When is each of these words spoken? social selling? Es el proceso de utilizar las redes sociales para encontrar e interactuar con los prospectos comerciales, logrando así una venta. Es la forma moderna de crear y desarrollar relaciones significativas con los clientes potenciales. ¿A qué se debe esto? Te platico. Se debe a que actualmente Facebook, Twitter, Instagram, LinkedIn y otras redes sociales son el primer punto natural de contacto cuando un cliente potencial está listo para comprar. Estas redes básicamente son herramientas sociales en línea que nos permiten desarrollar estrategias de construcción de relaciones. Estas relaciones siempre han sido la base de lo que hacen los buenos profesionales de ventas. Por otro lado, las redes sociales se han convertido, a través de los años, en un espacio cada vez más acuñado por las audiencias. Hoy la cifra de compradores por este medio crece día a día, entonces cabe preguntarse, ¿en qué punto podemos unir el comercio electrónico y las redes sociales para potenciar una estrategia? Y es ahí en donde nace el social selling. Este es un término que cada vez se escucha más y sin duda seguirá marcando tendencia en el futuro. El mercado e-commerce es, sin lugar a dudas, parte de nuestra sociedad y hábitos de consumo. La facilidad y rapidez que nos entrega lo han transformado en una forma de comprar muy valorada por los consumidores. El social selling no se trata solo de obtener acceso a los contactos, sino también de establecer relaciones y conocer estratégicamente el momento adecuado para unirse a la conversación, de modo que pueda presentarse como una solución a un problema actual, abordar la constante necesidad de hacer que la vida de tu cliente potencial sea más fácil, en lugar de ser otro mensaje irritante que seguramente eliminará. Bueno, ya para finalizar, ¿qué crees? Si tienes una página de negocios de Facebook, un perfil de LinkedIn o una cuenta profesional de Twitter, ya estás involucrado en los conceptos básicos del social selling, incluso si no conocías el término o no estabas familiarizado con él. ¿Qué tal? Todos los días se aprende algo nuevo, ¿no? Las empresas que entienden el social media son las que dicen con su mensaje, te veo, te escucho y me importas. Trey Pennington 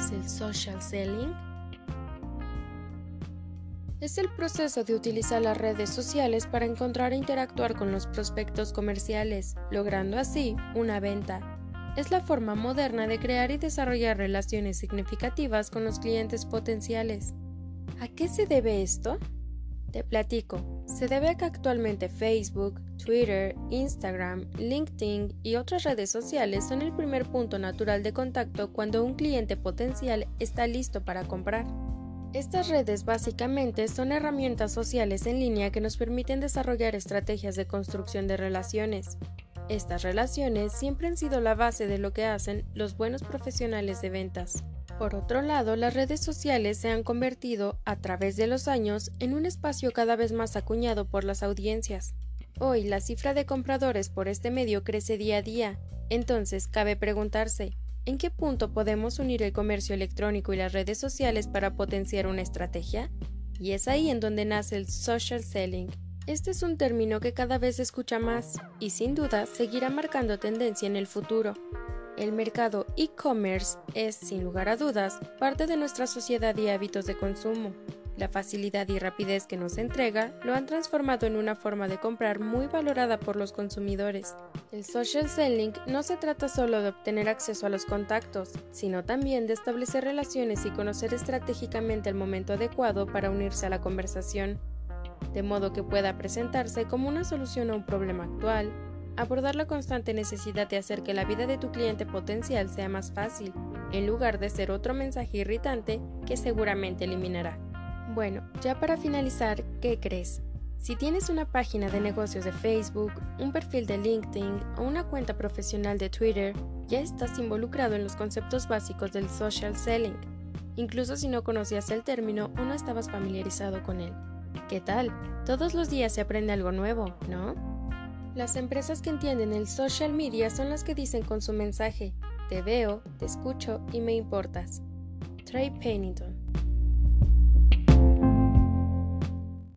social 0.00 0.80
selling? 0.80 1.32
Es 4.00 4.18
el 4.18 4.28
proceso 4.28 4.84
de 4.84 4.94
utilizar 4.94 5.40
las 5.40 5.56
redes 5.56 5.88
sociales 5.88 6.46
para 6.46 6.66
encontrar 6.66 7.12
e 7.12 7.16
interactuar 7.16 7.74
con 7.74 7.92
los 7.92 8.06
prospectos 8.06 8.72
comerciales, 8.72 9.56
logrando 9.70 10.18
así 10.18 10.54
una 10.74 11.00
venta. 11.00 11.40
Es 11.96 12.10
la 12.10 12.20
forma 12.20 12.54
moderna 12.54 13.06
de 13.06 13.18
crear 13.18 13.50
y 13.50 13.56
desarrollar 13.56 14.18
relaciones 14.18 14.76
significativas 14.76 15.70
con 15.70 15.84
los 15.84 15.98
clientes 15.98 16.44
potenciales. 16.44 17.32
¿A 18.00 18.08
qué 18.08 18.28
se 18.28 18.46
debe 18.46 18.82
esto? 18.82 19.18
Te 19.92 20.04
platico. 20.04 20.84
Se 20.86 21.08
debe 21.08 21.28
a 21.28 21.36
que 21.36 21.44
actualmente 21.44 22.08
Facebook, 22.08 22.80
Twitter, 23.04 23.54
Instagram, 23.70 24.46
LinkedIn 24.58 25.34
y 25.42 25.56
otras 25.56 25.84
redes 25.84 26.10
sociales 26.10 26.66
son 26.68 26.82
el 26.82 26.92
primer 26.92 27.24
punto 27.26 27.58
natural 27.58 28.02
de 28.02 28.12
contacto 28.12 28.72
cuando 28.72 29.04
un 29.04 29.14
cliente 29.14 29.56
potencial 29.56 30.26
está 30.38 30.66
listo 30.66 31.04
para 31.04 31.24
comprar. 31.24 31.66
Estas 32.32 32.68
redes 32.68 33.04
básicamente 33.04 33.88
son 33.88 34.12
herramientas 34.12 34.72
sociales 34.72 35.26
en 35.26 35.40
línea 35.40 35.70
que 35.70 35.80
nos 35.80 35.96
permiten 35.96 36.40
desarrollar 36.40 36.94
estrategias 36.94 37.56
de 37.56 37.66
construcción 37.66 38.26
de 38.26 38.36
relaciones. 38.36 39.16
Estas 39.68 40.02
relaciones 40.02 40.72
siempre 40.72 41.08
han 41.08 41.16
sido 41.16 41.40
la 41.40 41.56
base 41.56 41.88
de 41.88 41.98
lo 41.98 42.12
que 42.12 42.24
hacen 42.24 42.64
los 42.74 42.96
buenos 42.96 43.22
profesionales 43.22 44.00
de 44.00 44.10
ventas. 44.10 44.62
Por 44.96 45.16
otro 45.16 45.42
lado, 45.42 45.74
las 45.74 45.94
redes 45.94 46.20
sociales 46.20 46.78
se 46.78 46.88
han 46.88 47.02
convertido, 47.02 47.80
a 47.84 47.96
través 47.96 48.36
de 48.36 48.46
los 48.46 48.68
años, 48.68 49.10
en 49.18 49.34
un 49.34 49.44
espacio 49.44 49.92
cada 49.92 50.14
vez 50.14 50.30
más 50.30 50.54
acuñado 50.54 51.06
por 51.06 51.24
las 51.24 51.42
audiencias. 51.42 52.14
Hoy 52.60 52.84
la 52.84 53.00
cifra 53.00 53.34
de 53.34 53.44
compradores 53.44 54.08
por 54.08 54.28
este 54.28 54.50
medio 54.50 54.84
crece 54.84 55.18
día 55.18 55.38
a 55.38 55.42
día, 55.42 55.78
entonces 56.10 56.68
cabe 56.68 56.96
preguntarse, 56.96 57.76
¿en 58.04 58.18
qué 58.18 58.30
punto 58.30 58.72
podemos 58.72 59.18
unir 59.18 59.42
el 59.42 59.52
comercio 59.52 59.94
electrónico 59.94 60.54
y 60.54 60.56
las 60.56 60.72
redes 60.72 60.98
sociales 60.98 61.48
para 61.48 61.74
potenciar 61.74 62.28
una 62.28 62.40
estrategia? 62.40 63.10
Y 63.58 63.72
es 63.72 63.88
ahí 63.88 64.10
en 64.10 64.20
donde 64.20 64.44
nace 64.44 64.76
el 64.76 64.88
social 64.88 65.42
selling. 65.42 65.90
Este 66.26 66.50
es 66.50 66.64
un 66.64 66.76
término 66.76 67.20
que 67.20 67.32
cada 67.32 67.56
vez 67.58 67.76
se 67.76 67.82
escucha 67.82 68.18
más 68.18 68.58
y 68.80 68.90
sin 68.90 69.14
duda 69.14 69.46
seguirá 69.46 69.90
marcando 69.90 70.40
tendencia 70.40 70.88
en 70.88 70.96
el 70.96 71.06
futuro. 71.06 71.54
El 72.18 72.32
mercado 72.32 72.84
e-commerce 72.96 73.78
es, 73.94 74.16
sin 74.16 74.42
lugar 74.42 74.68
a 74.68 74.76
dudas, 74.76 75.20
parte 75.38 75.68
de 75.68 75.76
nuestra 75.76 76.08
sociedad 76.08 76.56
y 76.56 76.68
hábitos 76.68 77.06
de 77.06 77.16
consumo. 77.16 77.72
La 78.16 78.28
facilidad 78.28 78.88
y 78.88 78.98
rapidez 78.98 79.46
que 79.46 79.56
nos 79.56 79.78
entrega 79.78 80.34
lo 80.42 80.54
han 80.54 80.66
transformado 80.66 81.28
en 81.28 81.36
una 81.36 81.54
forma 81.54 81.86
de 81.86 82.00
comprar 82.00 82.40
muy 82.40 82.66
valorada 82.66 83.20
por 83.20 83.36
los 83.36 83.52
consumidores. 83.52 84.34
El 84.72 84.84
social 84.84 85.28
selling 85.28 85.74
no 85.86 86.02
se 86.02 86.16
trata 86.16 86.48
solo 86.48 86.82
de 86.82 86.88
obtener 86.88 87.28
acceso 87.28 87.66
a 87.66 87.70
los 87.70 87.84
contactos, 87.84 88.50
sino 88.72 89.04
también 89.04 89.46
de 89.46 89.52
establecer 89.52 90.02
relaciones 90.02 90.66
y 90.66 90.70
conocer 90.70 91.14
estratégicamente 91.14 92.08
el 92.08 92.16
momento 92.16 92.54
adecuado 92.54 93.06
para 93.06 93.30
unirse 93.30 93.66
a 93.66 93.70
la 93.70 93.80
conversación, 93.80 94.58
de 95.32 95.42
modo 95.42 95.72
que 95.72 95.82
pueda 95.82 96.18
presentarse 96.18 96.86
como 96.86 97.08
una 97.08 97.24
solución 97.24 97.70
a 97.70 97.74
un 97.74 97.84
problema 97.84 98.24
actual, 98.24 98.72
abordar 99.16 99.56
la 99.56 99.66
constante 99.66 100.14
necesidad 100.14 100.68
de 100.68 100.76
hacer 100.76 101.02
que 101.02 101.14
la 101.14 101.24
vida 101.24 101.46
de 101.46 101.58
tu 101.58 101.72
cliente 101.72 102.06
potencial 102.06 102.68
sea 102.68 102.88
más 102.88 103.12
fácil, 103.12 103.52
en 103.92 104.06
lugar 104.06 104.38
de 104.38 104.50
ser 104.50 104.70
otro 104.70 104.94
mensaje 104.94 105.38
irritante 105.38 106.00
que 106.26 106.36
seguramente 106.36 107.04
eliminará. 107.04 107.58
Bueno, 108.14 108.42
ya 108.60 108.78
para 108.78 108.96
finalizar, 108.96 109.62
¿qué 109.80 109.98
crees? 109.98 110.42
Si 110.78 110.94
tienes 110.94 111.30
una 111.30 111.50
página 111.50 111.88
de 111.88 112.00
negocios 112.00 112.44
de 112.44 112.52
Facebook, 112.52 113.12
un 113.40 113.50
perfil 113.50 113.86
de 113.86 113.98
LinkedIn 113.98 114.60
o 114.78 114.82
una 114.82 115.04
cuenta 115.04 115.36
profesional 115.36 115.98
de 115.98 116.10
Twitter, 116.10 116.54
ya 116.86 117.00
estás 117.00 117.38
involucrado 117.38 117.96
en 117.96 118.04
los 118.04 118.14
conceptos 118.14 118.68
básicos 118.68 119.12
del 119.12 119.28
social 119.28 119.76
selling, 119.76 120.16
incluso 120.76 121.16
si 121.16 121.28
no 121.28 121.42
conocías 121.42 121.90
el 121.90 122.04
término 122.04 122.50
o 122.56 122.62
no 122.62 122.74
estabas 122.74 123.10
familiarizado 123.10 123.82
con 123.82 124.00
él. 124.00 124.12
¿Qué 124.68 124.80
tal? 124.80 125.12
Todos 125.44 125.74
los 125.74 125.90
días 125.90 126.12
se 126.12 126.20
aprende 126.20 126.52
algo 126.52 126.72
nuevo, 126.72 127.14
¿no? 127.28 127.54
Las 128.34 128.56
empresas 128.56 129.00
que 129.00 129.10
entienden 129.10 129.52
el 129.52 129.68
social 129.68 130.12
media 130.12 130.50
son 130.50 130.70
las 130.70 130.82
que 130.82 130.96
dicen 130.96 131.22
con 131.22 131.40
su 131.40 131.52
mensaje, 131.52 132.14
te 132.48 132.62
veo, 132.62 133.00
te 133.18 133.26
escucho 133.26 133.80
y 133.92 134.00
me 134.00 134.14
importas. 134.14 134.82
Trey 135.44 135.70
Pennington 135.78 136.45